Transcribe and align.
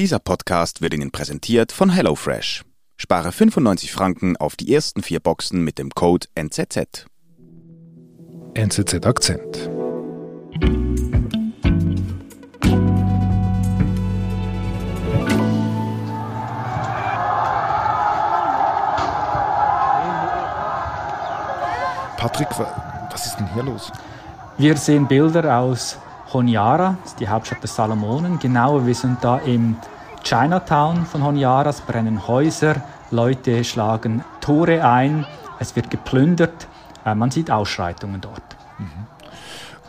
Dieser 0.00 0.18
Podcast 0.18 0.80
wird 0.80 0.94
Ihnen 0.94 1.10
präsentiert 1.10 1.72
von 1.72 1.90
HelloFresh. 1.90 2.64
Spare 2.96 3.32
95 3.32 3.92
Franken 3.92 4.34
auf 4.38 4.56
die 4.56 4.72
ersten 4.72 5.02
vier 5.02 5.20
Boxen 5.20 5.62
mit 5.62 5.76
dem 5.76 5.90
Code 5.90 6.26
NZZ. 6.34 7.04
NZZ 8.54 9.04
Akzent. 9.04 9.70
Patrick, 22.16 22.48
was 23.10 23.26
ist 23.26 23.36
denn 23.36 23.52
hier 23.52 23.64
los? 23.64 23.92
Wir 24.56 24.78
sehen 24.78 25.06
Bilder 25.06 25.58
aus 25.58 25.98
Honiara, 26.32 26.96
das 27.02 27.12
ist 27.12 27.20
die 27.20 27.28
Hauptstadt 27.28 27.62
der 27.62 27.68
Salomonen. 27.68 28.38
Genauer, 28.38 28.86
wir 28.86 28.94
sind 28.94 29.18
da 29.22 29.38
im 29.38 29.76
Chinatown 30.22 31.06
von 31.06 31.24
Honiara. 31.24 31.70
Es 31.70 31.80
brennen 31.80 32.26
Häuser, 32.28 32.82
Leute 33.10 33.64
schlagen 33.64 34.24
Tore 34.40 34.84
ein, 34.84 35.26
es 35.58 35.74
wird 35.76 35.90
geplündert. 35.90 36.68
Äh, 37.04 37.14
man 37.14 37.30
sieht 37.30 37.50
Ausschreitungen 37.50 38.20
dort. 38.20 38.42
Mhm. 38.78 39.06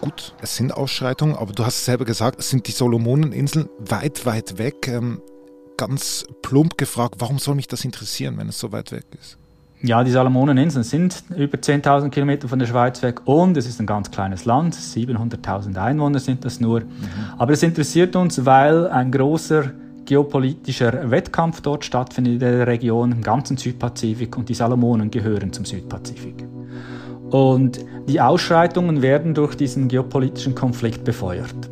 Gut, 0.02 0.34
es 0.42 0.56
sind 0.56 0.74
Ausschreitungen, 0.74 1.36
aber 1.36 1.54
du 1.54 1.64
hast 1.64 1.86
selber 1.86 2.06
gesagt, 2.06 2.40
es 2.40 2.50
sind 2.50 2.68
die 2.68 2.72
Solomoneninseln 2.72 3.70
weit, 3.78 4.26
weit 4.26 4.58
weg. 4.58 4.88
Ähm, 4.88 5.22
ganz 5.78 6.26
plump 6.42 6.78
gefragt, 6.78 7.16
warum 7.20 7.40
soll 7.40 7.56
mich 7.56 7.68
das 7.68 7.86
interessieren, 7.86 8.38
wenn 8.38 8.50
es 8.50 8.60
so 8.60 8.72
weit 8.72 8.92
weg 8.92 9.06
ist? 9.20 9.38
Ja, 9.84 10.04
die 10.04 10.12
Salomoneninseln 10.12 10.84
sind 10.84 11.24
über 11.36 11.58
10.000 11.58 12.10
Kilometer 12.10 12.48
von 12.48 12.60
der 12.60 12.68
Schweiz 12.68 13.02
weg 13.02 13.22
und 13.26 13.58
es 13.58 13.66
ist 13.66 13.80
ein 13.80 13.88
ganz 13.88 14.12
kleines 14.12 14.46
Land. 14.46 14.76
700.000 14.76 15.76
Einwohner 15.76 16.20
sind 16.20 16.46
das 16.46 16.60
nur. 16.60 16.82
Mhm. 16.82 16.88
Aber 17.40 17.54
es 17.54 17.64
interessiert 17.64 18.16
uns, 18.16 18.46
weil 18.46 18.88
ein 18.88 19.12
großer 19.12 19.72
geopolitischer 20.06 21.10
Wettkampf 21.10 21.62
dort 21.62 21.84
stattfindet 21.84 22.34
in 22.34 22.40
der 22.40 22.68
Region, 22.68 23.12
im 23.12 23.24
ganzen 23.24 23.58
Südpazifik 23.58 24.38
und 24.38 24.50
die 24.50 24.54
Salomonen 24.54 25.10
gehören 25.10 25.52
zum 25.52 25.66
Südpazifik. 25.66 26.46
Und 27.32 27.80
die 28.08 28.22
Ausschreitungen 28.22 29.02
werden 29.02 29.34
durch 29.34 29.56
diesen 29.56 29.88
geopolitischen 29.88 30.54
Konflikt 30.54 31.04
befeuert. 31.04 31.70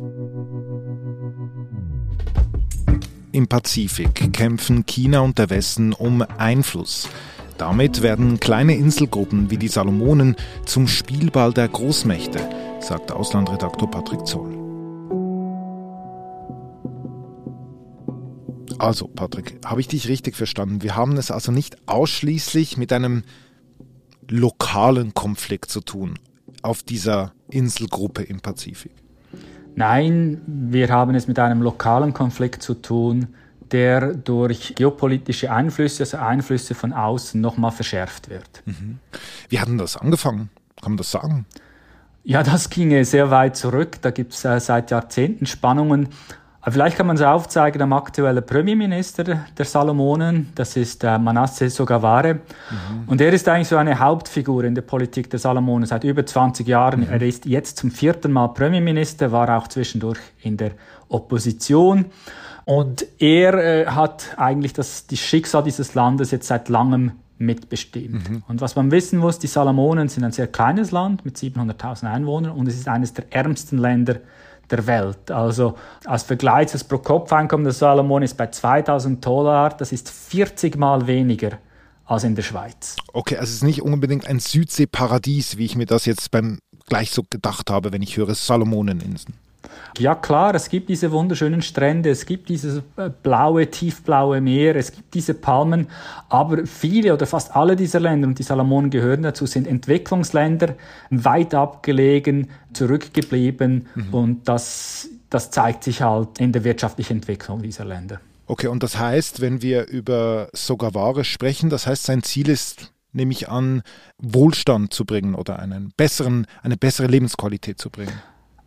Im 3.32 3.46
Pazifik 3.46 4.32
kämpfen 4.32 4.84
China 4.86 5.20
und 5.20 5.38
der 5.38 5.50
Westen 5.50 5.92
um 5.92 6.24
Einfluss. 6.38 7.08
Damit 7.60 8.00
werden 8.00 8.40
kleine 8.40 8.74
Inselgruppen 8.74 9.50
wie 9.50 9.58
die 9.58 9.68
Salomonen 9.68 10.34
zum 10.64 10.88
Spielball 10.88 11.52
der 11.52 11.68
Großmächte, 11.68 12.38
sagt 12.80 13.12
Auslandredaktor 13.12 13.90
Patrick 13.90 14.26
Zoll. 14.26 14.56
Also, 18.78 19.08
Patrick, 19.08 19.58
habe 19.62 19.82
ich 19.82 19.88
dich 19.88 20.08
richtig 20.08 20.36
verstanden? 20.36 20.82
Wir 20.82 20.96
haben 20.96 21.18
es 21.18 21.30
also 21.30 21.52
nicht 21.52 21.76
ausschließlich 21.86 22.78
mit 22.78 22.94
einem 22.94 23.24
lokalen 24.26 25.12
Konflikt 25.12 25.70
zu 25.70 25.82
tun 25.82 26.18
auf 26.62 26.82
dieser 26.82 27.34
Inselgruppe 27.50 28.22
im 28.22 28.40
Pazifik. 28.40 28.94
Nein, 29.74 30.40
wir 30.46 30.88
haben 30.88 31.14
es 31.14 31.28
mit 31.28 31.38
einem 31.38 31.60
lokalen 31.60 32.14
Konflikt 32.14 32.62
zu 32.62 32.72
tun, 32.72 33.34
der 33.72 34.14
durch 34.14 34.74
geopolitische 34.74 35.50
Einflüsse, 35.50 36.02
also 36.02 36.18
Einflüsse 36.18 36.74
von 36.74 36.92
außen, 36.92 37.40
nochmal 37.40 37.72
verschärft 37.72 38.28
wird. 38.30 38.62
Mhm. 38.64 38.98
Wie 39.48 39.60
hat 39.60 39.68
denn 39.68 39.78
das 39.78 39.96
angefangen? 39.96 40.50
Kann 40.80 40.92
man 40.92 40.96
das 40.96 41.10
sagen? 41.10 41.46
Ja, 42.22 42.42
das 42.42 42.68
ginge 42.70 43.04
sehr 43.04 43.30
weit 43.30 43.56
zurück. 43.56 43.98
Da 44.02 44.10
gibt 44.10 44.34
es 44.34 44.44
äh, 44.44 44.60
seit 44.60 44.90
Jahrzehnten 44.90 45.46
Spannungen. 45.46 46.08
Aber 46.62 46.72
vielleicht 46.72 46.98
kann 46.98 47.06
man 47.06 47.16
es 47.16 47.22
aufzeigen 47.22 47.80
am 47.80 47.94
aktuellen 47.94 48.44
Premierminister 48.44 49.24
der 49.24 49.64
Salomonen, 49.64 50.52
das 50.54 50.76
ist 50.76 51.02
äh, 51.04 51.18
Manasseh 51.18 51.68
Sogavare. 51.68 52.34
Mhm. 52.34 52.40
Und 53.06 53.20
er 53.22 53.32
ist 53.32 53.48
eigentlich 53.48 53.68
so 53.68 53.78
eine 53.78 53.98
Hauptfigur 53.98 54.64
in 54.64 54.74
der 54.74 54.82
Politik 54.82 55.30
der 55.30 55.38
Salomonen 55.38 55.86
seit 55.86 56.04
über 56.04 56.24
20 56.24 56.68
Jahren. 56.68 57.00
Mhm. 57.00 57.08
Er 57.08 57.22
ist 57.22 57.46
jetzt 57.46 57.78
zum 57.78 57.90
vierten 57.90 58.30
Mal 58.32 58.48
Premierminister, 58.48 59.32
war 59.32 59.56
auch 59.56 59.68
zwischendurch 59.68 60.20
in 60.42 60.58
der 60.58 60.72
Opposition. 61.08 62.06
Und 62.64 63.06
er 63.18 63.54
äh, 63.54 63.86
hat 63.86 64.34
eigentlich 64.36 64.72
das, 64.72 65.06
das 65.06 65.18
Schicksal 65.18 65.62
dieses 65.62 65.94
Landes 65.94 66.30
jetzt 66.30 66.46
seit 66.46 66.68
langem 66.68 67.12
mitbestimmt. 67.38 68.28
Mhm. 68.28 68.42
Und 68.48 68.60
was 68.60 68.76
man 68.76 68.90
wissen 68.90 69.18
muss, 69.18 69.38
die 69.38 69.46
Salomonen 69.46 70.08
sind 70.08 70.24
ein 70.24 70.32
sehr 70.32 70.46
kleines 70.46 70.90
Land 70.90 71.24
mit 71.24 71.36
700.000 71.36 72.12
Einwohnern 72.12 72.52
und 72.52 72.66
es 72.68 72.74
ist 72.74 72.86
eines 72.86 73.14
der 73.14 73.32
ärmsten 73.32 73.78
Länder 73.78 74.16
der 74.70 74.86
Welt. 74.86 75.30
Also 75.30 75.76
als 76.04 76.22
Vergleich, 76.22 76.70
das 76.70 76.84
Pro-Kopf-Einkommen 76.84 77.64
der 77.64 77.72
Salomonen 77.72 78.24
ist 78.24 78.36
bei 78.36 78.48
2000 78.48 79.24
Dollar, 79.24 79.70
das 79.70 79.90
ist 79.90 80.10
40 80.10 80.76
Mal 80.76 81.06
weniger 81.06 81.52
als 82.04 82.24
in 82.24 82.34
der 82.34 82.42
Schweiz. 82.42 82.96
Okay, 83.12 83.36
also 83.36 83.48
es 83.48 83.56
ist 83.56 83.62
nicht 83.62 83.82
unbedingt 83.82 84.26
ein 84.26 84.38
Südseeparadies, 84.38 85.56
wie 85.56 85.64
ich 85.64 85.76
mir 85.76 85.86
das 85.86 86.06
jetzt 86.06 86.30
beim 86.30 86.58
gleich 86.86 87.10
so 87.10 87.22
gedacht 87.28 87.70
habe, 87.70 87.92
wenn 87.92 88.02
ich 88.02 88.16
höre 88.16 88.34
Salomoneninseln. 88.34 89.34
Ja 89.98 90.14
klar, 90.14 90.54
es 90.54 90.68
gibt 90.68 90.88
diese 90.88 91.10
wunderschönen 91.10 91.62
Strände, 91.62 92.10
es 92.10 92.24
gibt 92.24 92.48
dieses 92.48 92.82
äh, 92.96 93.10
blaue, 93.22 93.70
tiefblaue 93.70 94.40
Meer, 94.40 94.76
es 94.76 94.92
gibt 94.92 95.14
diese 95.14 95.34
Palmen, 95.34 95.88
aber 96.28 96.66
viele 96.66 97.12
oder 97.12 97.26
fast 97.26 97.54
alle 97.54 97.76
dieser 97.76 98.00
Länder, 98.00 98.28
und 98.28 98.38
die 98.38 98.42
Salomonen 98.42 98.90
gehören 98.90 99.22
dazu, 99.22 99.46
sind 99.46 99.66
Entwicklungsländer, 99.66 100.74
weit 101.10 101.54
abgelegen, 101.54 102.48
zurückgeblieben 102.72 103.88
mhm. 103.94 104.14
und 104.14 104.48
das, 104.48 105.08
das 105.28 105.50
zeigt 105.50 105.84
sich 105.84 106.02
halt 106.02 106.38
in 106.38 106.52
der 106.52 106.64
wirtschaftlichen 106.64 107.14
Entwicklung 107.14 107.62
dieser 107.62 107.84
Länder. 107.84 108.20
Okay, 108.46 108.66
und 108.66 108.82
das 108.82 108.98
heißt, 108.98 109.40
wenn 109.40 109.62
wir 109.62 109.86
über 109.86 110.48
Sogaware 110.52 111.24
sprechen, 111.24 111.70
das 111.70 111.86
heißt, 111.86 112.04
sein 112.04 112.22
Ziel 112.22 112.48
ist, 112.48 112.92
nehme 113.12 113.32
ich 113.32 113.48
an, 113.48 113.82
Wohlstand 114.18 114.92
zu 114.92 115.04
bringen 115.04 115.34
oder 115.34 115.58
einen 115.58 115.92
besseren, 115.96 116.46
eine 116.62 116.76
bessere 116.76 117.06
Lebensqualität 117.06 117.80
zu 117.80 117.90
bringen. 117.90 118.12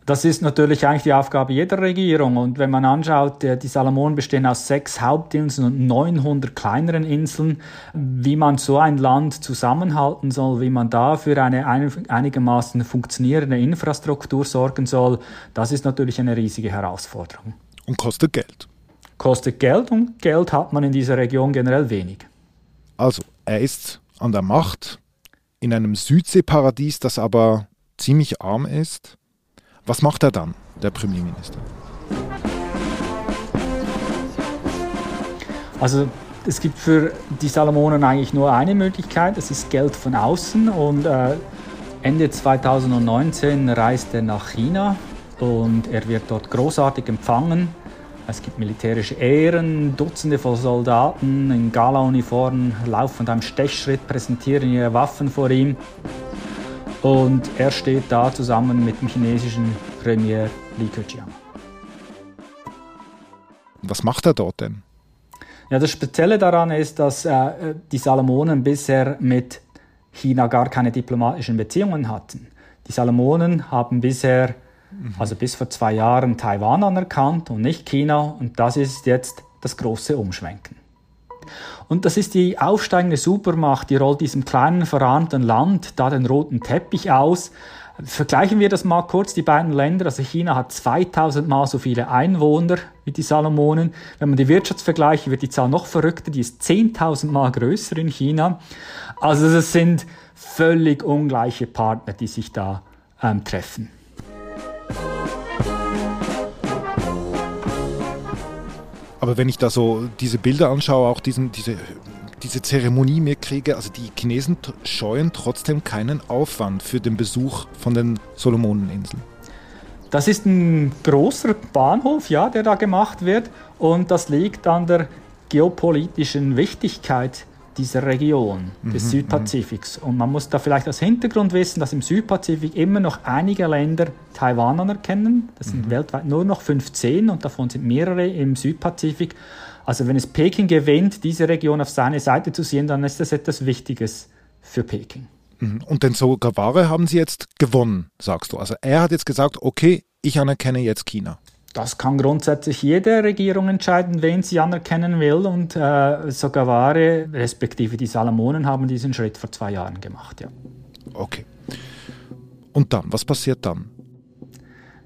Das 0.06 0.26
ist 0.26 0.42
natürlich 0.42 0.86
eigentlich 0.86 1.04
die 1.04 1.14
Aufgabe 1.14 1.54
jeder 1.54 1.78
Regierung. 1.78 2.36
Und 2.36 2.58
wenn 2.58 2.68
man 2.68 2.84
anschaut, 2.84 3.42
die 3.42 3.68
Salomonen 3.68 4.14
bestehen 4.14 4.44
aus 4.44 4.66
sechs 4.66 5.00
Hauptinseln 5.00 5.66
und 5.66 5.86
900 5.86 6.54
kleineren 6.54 7.04
Inseln, 7.04 7.62
wie 7.94 8.36
man 8.36 8.58
so 8.58 8.78
ein 8.78 8.98
Land 8.98 9.42
zusammenhalten 9.42 10.30
soll, 10.30 10.60
wie 10.60 10.68
man 10.68 10.90
da 10.90 11.16
für 11.16 11.42
eine 11.42 11.66
einigermaßen 11.66 12.84
funktionierende 12.84 13.58
Infrastruktur 13.58 14.44
sorgen 14.44 14.84
soll, 14.84 15.20
das 15.54 15.72
ist 15.72 15.86
natürlich 15.86 16.20
eine 16.20 16.36
riesige 16.36 16.70
Herausforderung. 16.70 17.54
Und 17.86 17.96
kostet 17.96 18.34
Geld. 18.34 18.68
Kostet 19.16 19.58
Geld 19.58 19.90
und 19.90 20.20
Geld 20.20 20.52
hat 20.52 20.74
man 20.74 20.84
in 20.84 20.92
dieser 20.92 21.16
Region 21.16 21.52
generell 21.52 21.88
wenig. 21.88 22.18
Also, 22.98 23.22
er 23.46 23.60
ist 23.60 24.00
an 24.18 24.32
der 24.32 24.42
Macht 24.42 24.98
in 25.60 25.72
einem 25.72 25.94
Südseeparadies, 25.94 26.98
das 26.98 27.18
aber 27.18 27.68
ziemlich 27.96 28.42
arm 28.42 28.66
ist 28.66 29.16
was 29.86 30.02
macht 30.02 30.22
er 30.22 30.30
dann, 30.30 30.54
der 30.82 30.90
Premierminister? 30.90 31.58
Also 35.80 36.08
es 36.46 36.60
gibt 36.60 36.78
für 36.78 37.12
die 37.42 37.48
Salomonen 37.48 38.02
eigentlich 38.04 38.32
nur 38.32 38.52
eine 38.52 38.74
Möglichkeit, 38.74 39.36
das 39.36 39.50
ist 39.50 39.70
Geld 39.70 39.94
von 39.94 40.14
außen. 40.14 40.68
Und 40.68 41.04
äh, 41.04 41.36
Ende 42.02 42.30
2019 42.30 43.68
reist 43.68 44.14
er 44.14 44.22
nach 44.22 44.50
China 44.50 44.96
und 45.40 45.90
er 45.92 46.06
wird 46.08 46.24
dort 46.28 46.50
großartig 46.50 47.08
empfangen. 47.08 47.68
Es 48.26 48.40
gibt 48.40 48.58
militärische 48.58 49.14
Ehren, 49.14 49.96
Dutzende 49.96 50.38
von 50.38 50.56
Soldaten 50.56 51.50
in 51.50 51.72
Gala-Uniformen 51.72 52.74
laufen 52.86 53.28
einem 53.28 53.42
Stechschritt, 53.42 54.06
präsentieren 54.06 54.72
ihre 54.72 54.94
Waffen 54.94 55.28
vor 55.28 55.50
ihm. 55.50 55.76
Und 57.04 57.50
er 57.58 57.70
steht 57.70 58.04
da 58.08 58.32
zusammen 58.32 58.82
mit 58.82 58.98
dem 58.98 59.08
chinesischen 59.08 59.76
Premier 60.02 60.48
Li 60.78 60.86
Keqiang. 60.86 61.28
Was 63.82 64.02
macht 64.02 64.24
er 64.24 64.32
dort 64.32 64.62
denn? 64.62 64.82
Ja, 65.68 65.78
das 65.78 65.90
Spezielle 65.90 66.38
daran 66.38 66.70
ist, 66.70 66.98
dass 66.98 67.26
äh, 67.26 67.74
die 67.92 67.98
Salomonen 67.98 68.62
bisher 68.62 69.18
mit 69.20 69.60
China 70.12 70.46
gar 70.46 70.70
keine 70.70 70.90
diplomatischen 70.92 71.58
Beziehungen 71.58 72.08
hatten. 72.08 72.46
Die 72.86 72.92
Salomonen 72.92 73.70
haben 73.70 74.00
bisher, 74.00 74.54
mhm. 74.90 75.14
also 75.18 75.36
bis 75.36 75.54
vor 75.54 75.68
zwei 75.68 75.92
Jahren, 75.92 76.38
Taiwan 76.38 76.82
anerkannt 76.84 77.50
und 77.50 77.60
nicht 77.60 77.86
China. 77.86 78.34
Und 78.40 78.58
das 78.58 78.78
ist 78.78 79.04
jetzt 79.04 79.42
das 79.60 79.76
große 79.76 80.16
Umschwenken. 80.16 80.83
Und 81.88 82.04
das 82.04 82.16
ist 82.16 82.34
die 82.34 82.58
aufsteigende 82.58 83.16
Supermacht, 83.16 83.90
die 83.90 83.96
rollt 83.96 84.20
diesem 84.20 84.44
kleinen 84.44 84.86
verarmten 84.86 85.42
Land 85.42 85.98
da 85.98 86.10
den 86.10 86.26
roten 86.26 86.60
Teppich 86.60 87.10
aus. 87.10 87.50
Vergleichen 88.02 88.58
wir 88.58 88.68
das 88.68 88.82
mal 88.82 89.02
kurz, 89.02 89.34
die 89.34 89.42
beiden 89.42 89.72
Länder. 89.72 90.06
Also 90.06 90.22
China 90.22 90.56
hat 90.56 90.72
2000 90.72 91.46
Mal 91.46 91.66
so 91.66 91.78
viele 91.78 92.10
Einwohner 92.10 92.78
wie 93.04 93.12
die 93.12 93.22
Salomonen. 93.22 93.94
Wenn 94.18 94.30
man 94.30 94.36
die 94.36 94.48
Wirtschaftsvergleiche, 94.48 95.30
wird 95.30 95.42
die 95.42 95.48
Zahl 95.48 95.68
noch 95.68 95.86
verrückter. 95.86 96.32
Die 96.32 96.40
ist 96.40 96.60
10.000 96.62 97.30
Mal 97.30 97.52
größer 97.52 97.96
in 97.96 98.08
China. 98.08 98.58
Also 99.20 99.52
das 99.52 99.70
sind 99.70 100.06
völlig 100.34 101.04
ungleiche 101.04 101.68
Partner, 101.68 102.14
die 102.14 102.26
sich 102.26 102.50
da 102.50 102.82
ähm, 103.22 103.44
treffen. 103.44 103.90
Aber 109.24 109.38
wenn 109.38 109.48
ich 109.48 109.56
da 109.56 109.70
so 109.70 110.06
diese 110.20 110.36
Bilder 110.36 110.68
anschaue, 110.68 111.08
auch 111.08 111.18
diesen, 111.18 111.50
diese, 111.50 111.78
diese 112.42 112.60
Zeremonie 112.60 113.22
mir 113.22 113.36
kriege, 113.36 113.74
also 113.74 113.88
die 113.88 114.12
Chinesen 114.14 114.58
scheuen 114.84 115.32
trotzdem 115.32 115.82
keinen 115.82 116.20
Aufwand 116.28 116.82
für 116.82 117.00
den 117.00 117.16
Besuch 117.16 117.64
von 117.78 117.94
den 117.94 118.20
Solomoneninseln. 118.34 119.22
Das 120.10 120.28
ist 120.28 120.44
ein 120.44 120.92
großer 121.04 121.54
Bahnhof, 121.72 122.28
ja, 122.28 122.50
der 122.50 122.64
da 122.64 122.74
gemacht 122.74 123.24
wird 123.24 123.48
und 123.78 124.10
das 124.10 124.28
liegt 124.28 124.66
an 124.66 124.86
der 124.86 125.08
geopolitischen 125.48 126.58
Wichtigkeit 126.58 127.46
dieser 127.76 128.04
Region 128.04 128.70
des 128.82 129.04
mhm, 129.04 129.08
Südpazifiks. 129.08 129.98
Und 129.98 130.16
man 130.16 130.30
muss 130.30 130.48
da 130.48 130.58
vielleicht 130.58 130.86
als 130.86 130.98
Hintergrund 130.98 131.52
wissen, 131.52 131.80
dass 131.80 131.92
im 131.92 132.02
Südpazifik 132.02 132.76
immer 132.76 133.00
noch 133.00 133.24
einige 133.24 133.66
Länder 133.66 134.06
Taiwan 134.32 134.80
anerkennen. 134.80 135.48
Das 135.58 135.68
sind 135.68 135.86
mhm. 135.86 135.90
weltweit 135.90 136.26
nur 136.26 136.44
noch 136.44 136.60
15 136.60 137.30
und 137.30 137.44
davon 137.44 137.70
sind 137.70 137.84
mehrere 137.84 138.26
im 138.26 138.56
Südpazifik. 138.56 139.34
Also 139.84 140.06
wenn 140.06 140.16
es 140.16 140.26
Peking 140.26 140.66
gewinnt, 140.66 141.24
diese 141.24 141.48
Region 141.48 141.80
auf 141.80 141.90
seine 141.90 142.20
Seite 142.20 142.52
zu 142.52 142.62
sehen, 142.62 142.86
dann 142.86 143.04
ist 143.04 143.20
das 143.20 143.32
etwas 143.32 143.66
Wichtiges 143.66 144.28
für 144.60 144.82
Peking. 144.82 145.26
Mhm. 145.60 145.82
Und 145.84 146.02
den 146.02 146.14
Sogaware 146.14 146.88
haben 146.88 147.06
Sie 147.06 147.16
jetzt 147.16 147.58
gewonnen, 147.58 148.10
sagst 148.20 148.52
du. 148.52 148.58
Also 148.58 148.74
er 148.80 149.02
hat 149.02 149.10
jetzt 149.10 149.26
gesagt, 149.26 149.58
okay, 149.60 150.04
ich 150.22 150.38
anerkenne 150.38 150.80
jetzt 150.80 151.06
China. 151.06 151.38
Das 151.74 151.98
kann 151.98 152.18
grundsätzlich 152.18 152.82
jede 152.82 153.24
Regierung 153.24 153.68
entscheiden, 153.68 154.22
wen 154.22 154.44
sie 154.44 154.60
anerkennen 154.60 155.18
will. 155.18 155.44
Und 155.44 155.74
äh, 155.74 156.30
Sogaware, 156.30 157.28
respektive 157.32 157.96
die 157.96 158.06
Salomonen, 158.06 158.64
haben 158.64 158.86
diesen 158.86 159.12
Schritt 159.12 159.36
vor 159.36 159.50
zwei 159.50 159.72
Jahren 159.72 160.00
gemacht. 160.00 160.40
Ja. 160.40 160.48
Okay. 161.12 161.44
Und 162.72 162.92
dann, 162.92 163.06
was 163.06 163.24
passiert 163.24 163.66
dann? 163.66 163.86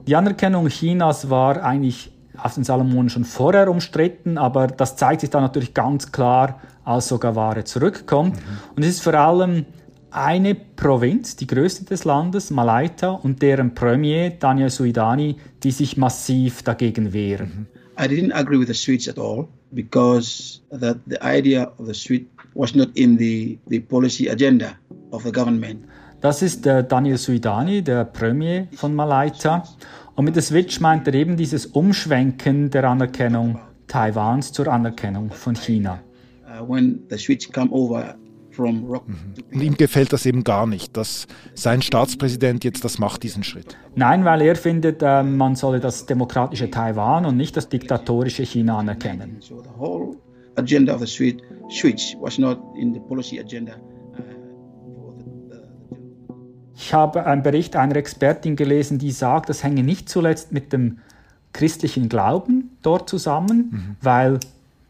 Die 0.07 0.15
Anerkennung 0.15 0.69
Chinas 0.69 1.31
war 1.31 1.63
eigentlich 1.65 2.13
auf 2.37 2.55
den 2.55 2.65
Salomonen 2.65 3.09
schon 3.09 3.25
vorher 3.25 3.71
umstritten, 3.71 4.37
aber 4.37 4.67
das 4.67 4.97
zeigt 4.97 5.23
sich 5.23 5.31
dann 5.31 5.43
natürlich 5.43 5.73
ganz 5.73 6.13
klar, 6.13 6.61
als 6.85 7.09
Sogaware 7.09 7.65
zurückkommt. 7.65 8.37
Mhm. 8.37 8.43
Und 8.77 8.83
es 8.83 8.91
ist 8.91 9.03
vor 9.03 9.15
allem 9.15 9.65
eine 10.11 10.55
Provinz, 10.55 11.37
die 11.37 11.47
größte 11.47 11.85
des 11.85 12.05
Landes, 12.05 12.51
Malaita, 12.51 13.11
und 13.11 13.43
deren 13.43 13.75
Premier, 13.75 14.31
Daniel 14.31 14.71
Suidani, 14.71 15.37
die 15.63 15.71
sich 15.71 15.97
massiv 15.97 16.63
dagegen 16.63 17.13
wehren. 17.13 17.67
I 18.01 18.05
didn't 18.05 18.33
agree 18.33 18.59
with 18.59 18.69
the 18.69 18.75
Swedes 18.75 19.09
at 19.09 19.19
all 19.19 19.49
because 19.73 20.61
that 20.71 20.99
the 21.07 21.19
idea 21.21 21.73
of 21.79 21.87
the 21.87 21.95
Swede 21.95 22.27
was 22.55 22.75
not 22.75 22.89
in 22.95 23.19
the, 23.19 23.59
the 23.69 23.81
policy 23.81 24.29
agenda 24.31 24.73
of 25.11 25.25
the 25.25 25.33
government. 25.33 25.85
Das 26.21 26.43
ist 26.43 26.65
der 26.65 26.83
Daniel 26.83 27.17
Suidani, 27.17 27.83
der 27.83 28.05
Premier 28.05 28.67
von 28.75 28.95
Malaita. 28.95 29.63
Und 30.17 30.25
mit 30.25 30.35
der 30.35 30.43
Switch 30.43 30.81
meint 30.81 31.07
er 31.07 31.15
eben 31.15 31.37
dieses 31.37 31.67
Umschwenken 31.67 32.71
der 32.71 32.85
Anerkennung 32.85 33.59
Taiwans 33.87 34.53
zur 34.53 34.69
Anerkennung 34.69 35.31
von 35.31 35.55
China. 35.55 36.01
Uh, 36.45 36.69
when 36.69 37.01
the 37.09 37.17
Swedes 37.17 37.51
come 37.51 37.71
over. 37.71 38.17
Und 38.59 39.63
ihm 39.63 39.77
gefällt 39.77 40.13
das 40.13 40.27
eben 40.27 40.45
gar 40.45 40.67
nicht, 40.67 40.97
dass 40.97 41.27
sein 41.55 41.83
Staatspräsident 41.83 42.65
jetzt 42.65 42.85
das 42.85 42.99
macht, 42.99 43.23
diesen 43.23 43.45
Schritt. 43.45 43.77
Nein, 43.95 44.25
weil 44.25 44.43
er 44.43 44.57
findet, 44.57 45.03
äh, 45.03 45.23
man 45.23 45.55
solle 45.55 45.81
das 45.81 46.07
demokratische 46.07 46.71
Taiwan 46.71 47.25
und 47.25 47.37
nicht 47.37 47.57
das 47.57 47.69
diktatorische 47.69 48.43
China 48.45 48.79
anerkennen. 48.79 49.39
agenda 50.59 50.93
of 50.93 51.01
the 51.01 51.07
switch 51.07 52.17
was 52.21 52.39
not 52.39 52.59
in 52.77 52.93
the 52.93 53.01
policy 53.01 53.39
agenda. 53.39 53.75
Uh, 54.19 55.13
ich 56.75 56.93
habe 56.93 57.25
einen 57.25 57.43
Bericht 57.43 57.77
einer 57.77 57.97
Expertin 57.97 58.57
gelesen, 58.57 58.99
die 58.99 59.13
sagt, 59.13 59.49
das 59.49 59.63
hänge 59.63 59.83
nicht 59.83 60.09
zuletzt 60.09 60.53
mit 60.53 60.73
dem 60.73 60.99
christlichen 61.53 62.09
Glauben 62.09 62.77
dort 62.83 63.09
zusammen, 63.09 63.71
mhm. 63.71 63.97
weil 64.03 64.41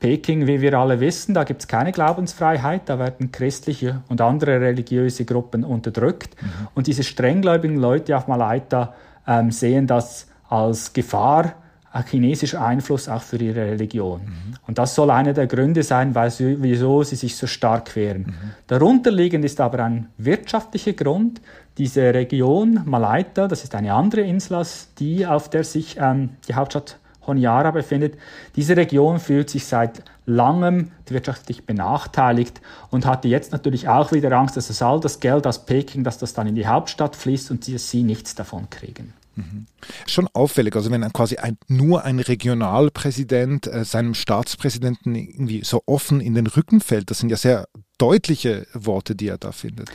Peking, 0.00 0.46
wie 0.46 0.60
wir 0.60 0.74
alle 0.74 1.00
wissen, 1.00 1.34
da 1.34 1.44
gibt 1.44 1.62
es 1.62 1.68
keine 1.68 1.90
Glaubensfreiheit, 1.90 2.82
da 2.86 2.98
werden 2.98 3.32
christliche 3.32 4.02
und 4.08 4.20
andere 4.20 4.60
religiöse 4.60 5.24
Gruppen 5.24 5.64
unterdrückt. 5.64 6.40
Mhm. 6.40 6.68
Und 6.74 6.86
diese 6.86 7.02
strenggläubigen 7.02 7.76
Leute 7.76 8.16
auf 8.16 8.28
Malaita 8.28 8.94
ähm, 9.26 9.50
sehen 9.50 9.86
das 9.86 10.28
als 10.48 10.92
Gefahr, 10.92 11.54
ein 11.90 12.04
chinesischer 12.04 12.64
Einfluss 12.64 13.08
auch 13.08 13.22
für 13.22 13.38
ihre 13.38 13.62
Religion. 13.62 14.20
Mhm. 14.20 14.54
Und 14.66 14.78
das 14.78 14.94
soll 14.94 15.10
einer 15.10 15.32
der 15.32 15.46
Gründe 15.46 15.82
sein, 15.82 16.14
sie, 16.30 16.62
wieso 16.62 17.02
sie 17.02 17.16
sich 17.16 17.34
so 17.34 17.46
stark 17.46 17.96
wehren. 17.96 18.26
Mhm. 18.26 18.50
Darunterliegend 18.66 19.44
ist 19.44 19.60
aber 19.60 19.84
ein 19.84 20.08
wirtschaftlicher 20.18 20.92
Grund. 20.92 21.40
Diese 21.76 22.12
Region 22.12 22.82
Malaita, 22.84 23.48
das 23.48 23.64
ist 23.64 23.74
eine 23.74 23.94
andere 23.94 24.20
Insel, 24.20 24.62
die 24.98 25.26
auf 25.26 25.48
der 25.48 25.64
sich 25.64 25.96
ähm, 25.98 26.30
die 26.48 26.54
Hauptstadt 26.54 26.98
Honiara 27.28 27.70
befindet. 27.70 28.18
Diese 28.56 28.76
Region 28.76 29.20
fühlt 29.20 29.50
sich 29.50 29.66
seit 29.66 30.02
langem 30.26 30.90
wirtschaftlich 31.06 31.64
benachteiligt 31.64 32.60
und 32.90 33.06
hatte 33.06 33.28
jetzt 33.28 33.52
natürlich 33.52 33.88
auch 33.88 34.12
wieder 34.12 34.32
Angst, 34.32 34.56
dass 34.56 34.68
das 34.68 34.82
all 34.82 35.00
das 35.00 35.20
Geld 35.20 35.46
aus 35.46 35.64
Peking, 35.64 36.04
dass 36.04 36.18
das 36.18 36.34
dann 36.34 36.46
in 36.46 36.54
die 36.54 36.66
Hauptstadt 36.66 37.16
fließt 37.16 37.50
und 37.50 37.64
sie, 37.64 37.78
sie 37.78 38.02
nichts 38.02 38.34
davon 38.34 38.68
kriegen. 38.68 39.14
Mhm. 39.36 39.66
Schon 40.06 40.28
auffällig, 40.32 40.74
also 40.74 40.90
wenn 40.90 41.00
quasi 41.12 41.36
ein, 41.36 41.56
nur 41.68 42.04
ein 42.04 42.18
Regionalpräsident 42.18 43.68
äh, 43.68 43.84
seinem 43.84 44.14
Staatspräsidenten 44.14 45.14
irgendwie 45.14 45.62
so 45.64 45.82
offen 45.86 46.20
in 46.20 46.34
den 46.34 46.48
Rücken 46.48 46.80
fällt, 46.80 47.10
das 47.10 47.20
sind 47.20 47.30
ja 47.30 47.36
sehr 47.36 47.68
deutliche 47.98 48.66
Worte, 48.74 49.14
die 49.14 49.28
er 49.28 49.38
da 49.38 49.52
findet. 49.52 49.90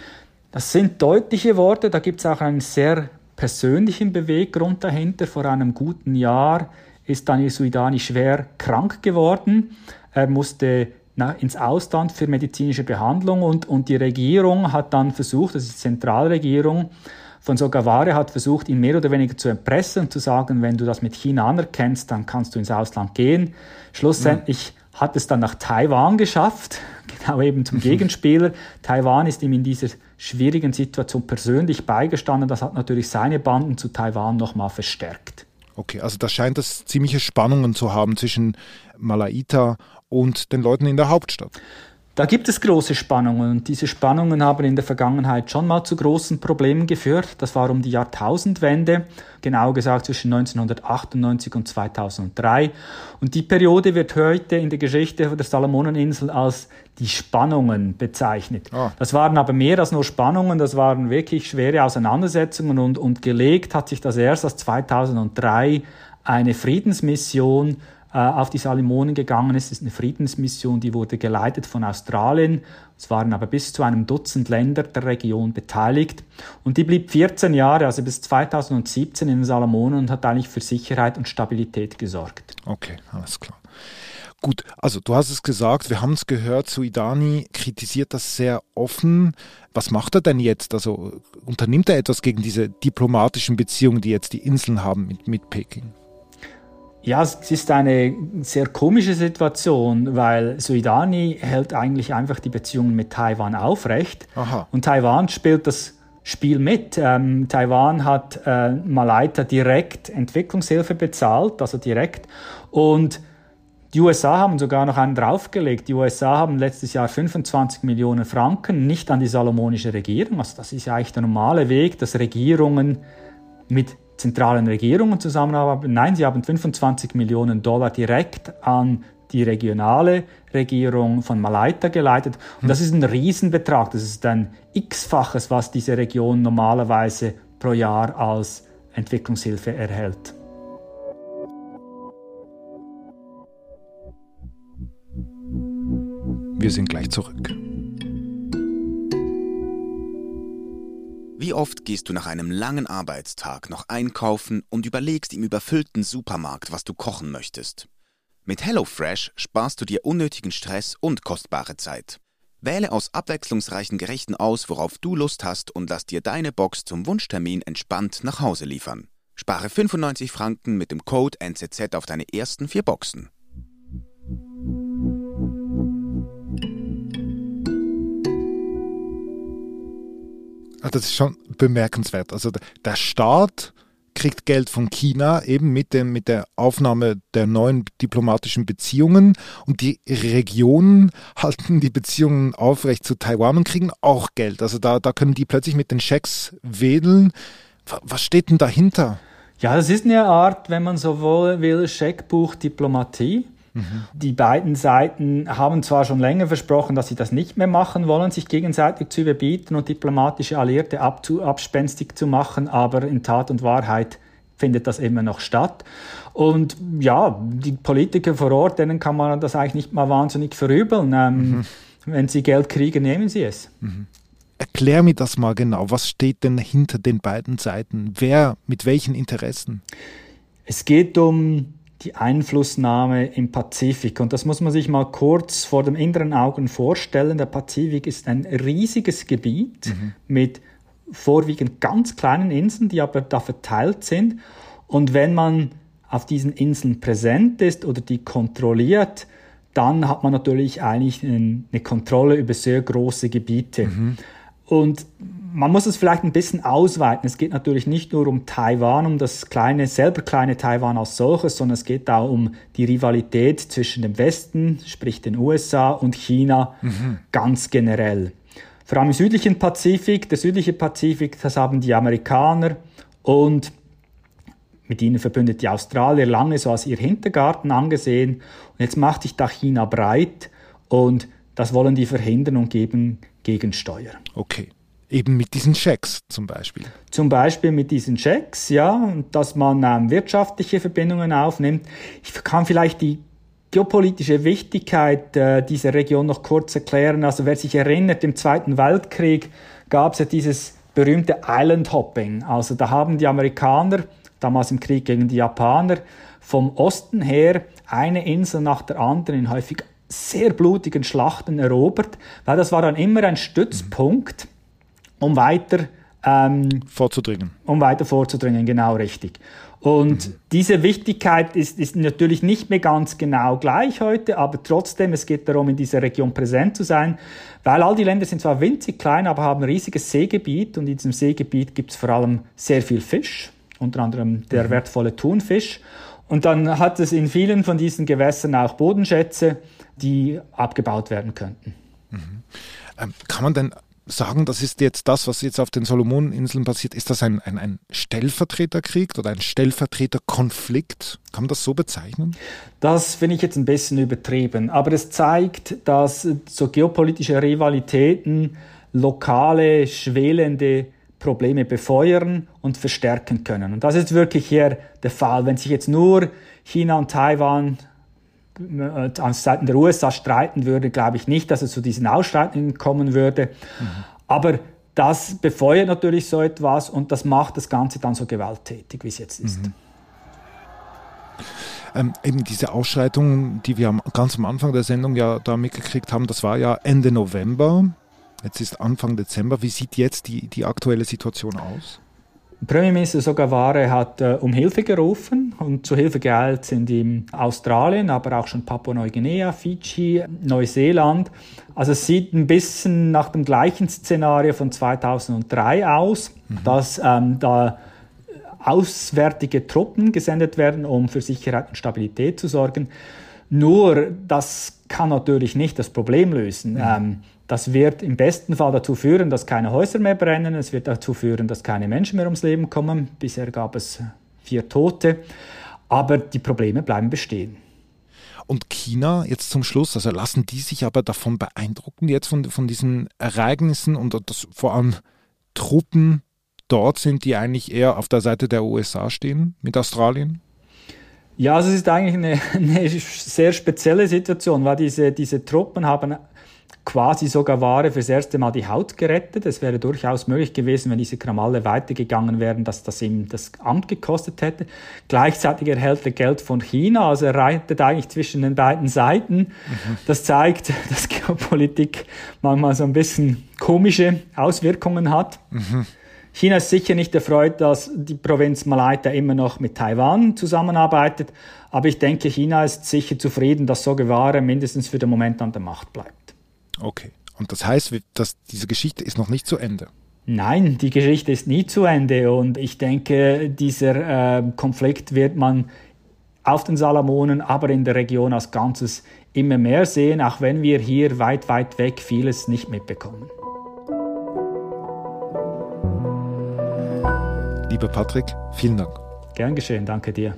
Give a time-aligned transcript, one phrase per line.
[0.52, 5.28] Das sind deutliche Worte, da gibt es auch einen sehr persönlichen Beweggrund dahinter.
[5.28, 6.70] Vor einem guten Jahr
[7.06, 9.76] ist Daniel Suidani schwer krank geworden.
[10.12, 10.88] Er musste
[11.40, 15.80] ins Ausland für medizinische Behandlung und, und die Regierung hat dann versucht, das ist die
[15.80, 16.90] Zentralregierung
[17.40, 20.86] von Sogaware, hat versucht, ihn mehr oder weniger zu erpressen und zu sagen, wenn du
[20.86, 23.54] das mit China anerkennst, dann kannst du ins Ausland gehen.
[23.92, 25.02] Schlussendlich ja.
[25.02, 26.80] hat es dann nach Taiwan geschafft,
[27.20, 28.54] genau eben zum Gegenspieler.
[28.82, 32.48] Taiwan ist ihm in dieser schwierigen Situation persönlich beigestanden.
[32.48, 35.46] Das hat natürlich seine Banden zu Taiwan nochmal verstärkt.
[35.75, 38.58] Okay, also da scheint es ziemliche Spannungen zu haben zwischen
[38.98, 39.78] Malaita
[40.10, 41.52] und den Leuten in der Hauptstadt.
[42.15, 45.96] Da gibt es große Spannungen und diese Spannungen haben in der Vergangenheit schon mal zu
[45.96, 47.27] großen Problemen geführt.
[47.39, 49.08] Das war um die Jahrtausendwende,
[49.41, 52.70] genau gesagt zwischen 1998 und 2003.
[53.20, 58.70] Und die Periode wird heute in der Geschichte der Salomoneninsel als die Spannungen bezeichnet.
[58.72, 58.91] Oh.
[59.00, 63.74] Das waren aber mehr als nur Spannungen, das waren wirklich schwere Auseinandersetzungen und, und gelegt
[63.74, 65.82] hat sich das erst als 2003
[66.24, 67.77] eine Friedensmission
[68.20, 69.65] auf die Salimonen gegangen ist.
[69.65, 72.62] Es ist eine Friedensmission, die wurde geleitet von Australien.
[72.98, 76.24] Es waren aber bis zu einem Dutzend Länder der Region beteiligt.
[76.63, 80.62] Und die blieb 14 Jahre, also bis 2017 in den Salomonen und hat eigentlich für
[80.62, 82.55] Sicherheit und Stabilität gesorgt.
[82.65, 83.58] Okay, alles klar.
[84.43, 89.36] Gut, also du hast es gesagt, wir haben es gehört, Suidani kritisiert das sehr offen.
[89.74, 90.74] Was macht er denn jetzt?
[90.74, 95.50] Also unternimmt er etwas gegen diese diplomatischen Beziehungen, die jetzt die Inseln haben mit, mit
[95.50, 95.93] Peking?
[97.03, 103.12] Ja, es ist eine sehr komische Situation, weil Suidani hält eigentlich einfach die Beziehungen mit
[103.12, 104.27] Taiwan aufrecht.
[104.36, 104.67] Aha.
[104.72, 106.98] Und Taiwan spielt das Spiel mit.
[106.98, 112.27] Ähm, Taiwan hat äh, Malaita direkt Entwicklungshilfe bezahlt, also direkt.
[112.72, 113.19] Und
[113.93, 115.89] die USA haben sogar noch einen draufgelegt.
[115.89, 120.39] Die USA haben letztes Jahr 25 Millionen Franken nicht an die salomonische Regierung.
[120.39, 123.00] Also das ist ja eigentlich der normale Weg, dass Regierungen
[123.67, 125.93] mit zentralen Regierungen zusammenarbeiten.
[125.93, 132.38] Nein, sie haben 25 Millionen Dollar direkt an die regionale Regierung von Malaita geleitet.
[132.62, 133.91] Und das ist ein Riesenbetrag.
[133.91, 140.36] Das ist ein x-faches, was diese Region normalerweise pro Jahr als Entwicklungshilfe erhält.
[146.60, 147.51] Wir sind gleich zurück.
[151.36, 156.72] Wie oft gehst du nach einem langen Arbeitstag noch einkaufen und überlegst im überfüllten Supermarkt,
[156.72, 157.90] was du kochen möchtest?
[158.46, 162.20] Mit HelloFresh sparst du dir unnötigen Stress und kostbare Zeit.
[162.62, 167.08] Wähle aus abwechslungsreichen Gerichten aus, worauf du Lust hast und lass dir deine Box zum
[167.08, 169.08] Wunschtermin entspannt nach Hause liefern.
[169.36, 173.30] Spare 95 Franken mit dem Code NZZ auf deine ersten vier Boxen.
[180.92, 182.34] Das ist schon bemerkenswert.
[182.34, 182.52] Also
[182.84, 183.74] der Staat
[184.16, 189.34] kriegt Geld von China eben mit, dem, mit der Aufnahme der neuen diplomatischen Beziehungen
[189.66, 194.62] und die Regionen halten die Beziehungen aufrecht zu Taiwan und kriegen auch Geld.
[194.62, 197.32] Also da, da können die plötzlich mit den Schecks wedeln.
[198.02, 199.20] Was steht denn dahinter?
[199.60, 203.46] Ja, das ist eine Art, wenn man so will, Scheckbuch-Diplomatie.
[203.74, 204.03] Mhm.
[204.13, 208.32] Die beiden Seiten haben zwar schon länger versprochen, dass sie das nicht mehr machen wollen,
[208.32, 214.20] sich gegenseitig zu überbieten und diplomatische Alliierte abspenstig zu machen, aber in Tat und Wahrheit
[214.58, 215.84] findet das immer noch statt.
[216.34, 221.12] Und ja, die Politiker vor Ort, denen kann man das eigentlich nicht mal wahnsinnig verübeln.
[221.13, 221.65] Ähm, mhm.
[222.06, 223.70] Wenn sie Geld kriegen, nehmen sie es.
[223.82, 224.08] Mhm.
[224.58, 225.89] Erklär mir das mal genau.
[225.89, 228.13] Was steht denn hinter den beiden Seiten?
[228.18, 229.82] Wer mit welchen Interessen?
[230.65, 234.19] Es geht um die Einflussnahme im Pazifik.
[234.19, 237.38] Und das muss man sich mal kurz vor dem inneren Augen vorstellen.
[237.38, 240.13] Der Pazifik ist ein riesiges Gebiet mhm.
[240.27, 240.62] mit
[241.12, 244.39] vorwiegend ganz kleinen Inseln, die aber da verteilt sind.
[244.88, 245.72] Und wenn man
[246.10, 249.27] auf diesen Inseln präsent ist oder die kontrolliert,
[249.74, 253.88] dann hat man natürlich eigentlich eine Kontrolle über sehr große Gebiete.
[253.88, 254.17] Mhm.
[254.65, 255.05] Und
[255.53, 257.27] man muss es vielleicht ein bisschen ausweiten.
[257.27, 261.57] Es geht natürlich nicht nur um Taiwan, um das kleine, selber kleine Taiwan als solches,
[261.57, 266.74] sondern es geht auch um die Rivalität zwischen dem Westen, sprich den USA und China
[266.81, 267.19] mhm.
[267.31, 268.31] ganz generell.
[268.83, 272.77] Vor allem im südlichen Pazifik, der südliche Pazifik, das haben die Amerikaner
[273.22, 273.72] und
[274.88, 278.41] mit ihnen verbündet die Australier lange so als ihr Hintergarten angesehen.
[278.72, 280.50] Und jetzt macht sich da China breit
[280.89, 284.13] und das wollen die verhindern und geben Gegensteuer.
[284.33, 284.69] Okay.
[285.13, 286.86] Eben mit diesen Schecks zum Beispiel.
[287.12, 291.86] Zum Beispiel mit diesen Schecks, ja, dass man ähm, wirtschaftliche Verbindungen aufnimmt.
[292.24, 293.20] Ich kann vielleicht die
[293.70, 297.24] geopolitische Wichtigkeit äh, dieser Region noch kurz erklären.
[297.24, 299.51] Also wer sich erinnert, im Zweiten Weltkrieg
[299.88, 302.41] gab es ja dieses berühmte Island Hopping.
[302.41, 304.05] Also da haben die Amerikaner,
[304.39, 305.98] damals im Krieg gegen die Japaner,
[306.39, 312.58] vom Osten her eine Insel nach der anderen in häufig sehr blutigen Schlachten erobert, weil
[312.58, 314.48] das war dann immer ein Stützpunkt,
[315.24, 315.88] um weiter
[316.25, 317.51] ähm, vorzudringen.
[317.65, 319.39] Um weiter vorzudringen, genau richtig.
[319.84, 320.36] Und mhm.
[320.53, 325.50] diese Wichtigkeit ist, ist natürlich nicht mehr ganz genau gleich heute, aber trotzdem, es geht
[325.50, 327.20] darum, in dieser Region präsent zu sein,
[327.65, 330.96] weil all die Länder sind zwar winzig klein, aber haben ein riesiges Seegebiet und in
[330.96, 334.70] diesem Seegebiet gibt es vor allem sehr viel Fisch, unter anderem der mhm.
[334.70, 335.82] wertvolle Thunfisch.
[336.30, 339.58] Und dann hat es in vielen von diesen Gewässern auch Bodenschätze,
[339.98, 341.75] die abgebaut werden könnten.
[342.10, 342.44] Mhm.
[342.98, 343.74] Ähm, kann man denn
[344.05, 347.57] sagen, das ist jetzt das, was jetzt auf den Salomoneninseln passiert, ist das ein, ein,
[347.57, 351.19] ein Stellvertreterkrieg oder ein Stellvertreterkonflikt?
[351.31, 352.36] Kann man das so bezeichnen?
[352.79, 358.57] Das finde ich jetzt ein bisschen übertrieben, aber es zeigt, dass so geopolitische Rivalitäten
[358.91, 360.88] lokale, schwelende
[361.19, 363.74] Probleme befeuern und verstärken können.
[363.74, 365.45] Und das ist wirklich hier der Fall.
[365.45, 366.29] Wenn sich jetzt nur
[366.63, 367.77] China und Taiwan
[368.60, 373.13] an Seiten der USA streiten würde, glaube ich nicht, dass es zu diesen Ausschreitungen kommen
[373.13, 373.50] würde.
[373.79, 373.88] Mhm.
[374.27, 374.60] Aber
[374.95, 379.17] das befeuert natürlich so etwas und das macht das Ganze dann so gewalttätig, wie es
[379.17, 379.62] jetzt ist.
[379.62, 379.74] Mhm.
[381.95, 386.27] Ähm, eben diese Ausschreitungen, die wir ganz am Anfang der Sendung ja da mitgekriegt haben,
[386.27, 387.86] das war ja Ende November.
[388.43, 389.62] Jetzt ist Anfang Dezember.
[389.62, 392.00] Wie sieht jetzt die, die aktuelle Situation aus?
[392.67, 398.38] Premierminister Sogavare hat äh, um Hilfe gerufen und zu Hilfe geeilt sind ihm Australien, aber
[398.38, 401.32] auch schon Papua-Neuguinea, Fidschi, Neuseeland.
[401.75, 406.58] Also es sieht ein bisschen nach dem gleichen Szenario von 2003 aus, mhm.
[406.63, 407.77] dass ähm, da
[408.60, 412.88] auswärtige Truppen gesendet werden, um für Sicherheit und Stabilität zu sorgen.
[413.50, 416.74] Nur das kann natürlich nicht das Problem lösen.
[416.74, 416.82] Mhm.
[416.82, 420.56] Ähm, das wird im besten Fall dazu führen, dass keine Häuser mehr brennen.
[420.56, 423.10] Es wird dazu führen, dass keine Menschen mehr ums Leben kommen.
[423.20, 424.02] Bisher gab es
[424.44, 425.20] vier Tote.
[425.90, 427.58] Aber die Probleme bleiben bestehen.
[428.48, 432.68] Und China jetzt zum Schluss, also lassen die sich aber davon beeindrucken jetzt von, von
[432.68, 434.96] diesen Ereignissen und dass vor allem
[435.54, 436.24] Truppen
[436.68, 440.42] dort sind, die eigentlich eher auf der Seite der USA stehen mit Australien?
[441.38, 446.16] Ja, also es ist eigentlich eine, eine sehr spezielle Situation, weil diese, diese Truppen haben
[446.86, 449.46] quasi sogar Ware fürs erste Mal die Haut gerettet.
[449.46, 453.88] Es wäre durchaus möglich gewesen, wenn diese Kramalle weitergegangen wären, dass das ihm das Amt
[453.88, 454.65] gekostet hätte.
[455.08, 459.38] Gleichzeitig erhält er Geld von China, also er reitet eigentlich zwischen den beiden Seiten.
[459.38, 459.98] Mhm.
[460.08, 462.06] Das zeigt, dass Geopolitik
[462.42, 465.39] manchmal so ein bisschen komische Auswirkungen hat.
[465.51, 465.86] Mhm.
[466.36, 471.32] China ist sicher nicht erfreut, dass die Provinz Malaita immer noch mit Taiwan zusammenarbeitet,
[471.70, 475.62] aber ich denke, China ist sicher zufrieden, dass Sogeware mindestens für den Moment an der
[475.62, 476.23] Macht bleibt.
[476.80, 477.12] Okay.
[477.38, 479.88] Und das heißt, dass diese Geschichte ist noch nicht zu Ende.
[480.25, 485.70] Nein, die Geschichte ist nie zu Ende und ich denke, dieser äh, Konflikt wird man
[486.44, 489.03] auf den Salomonen, aber in der Region als Ganzes
[489.34, 493.30] immer mehr sehen, auch wenn wir hier weit, weit weg vieles nicht mitbekommen.
[497.70, 498.98] Lieber Patrick, vielen Dank.
[499.36, 500.38] Gern geschehen, danke dir.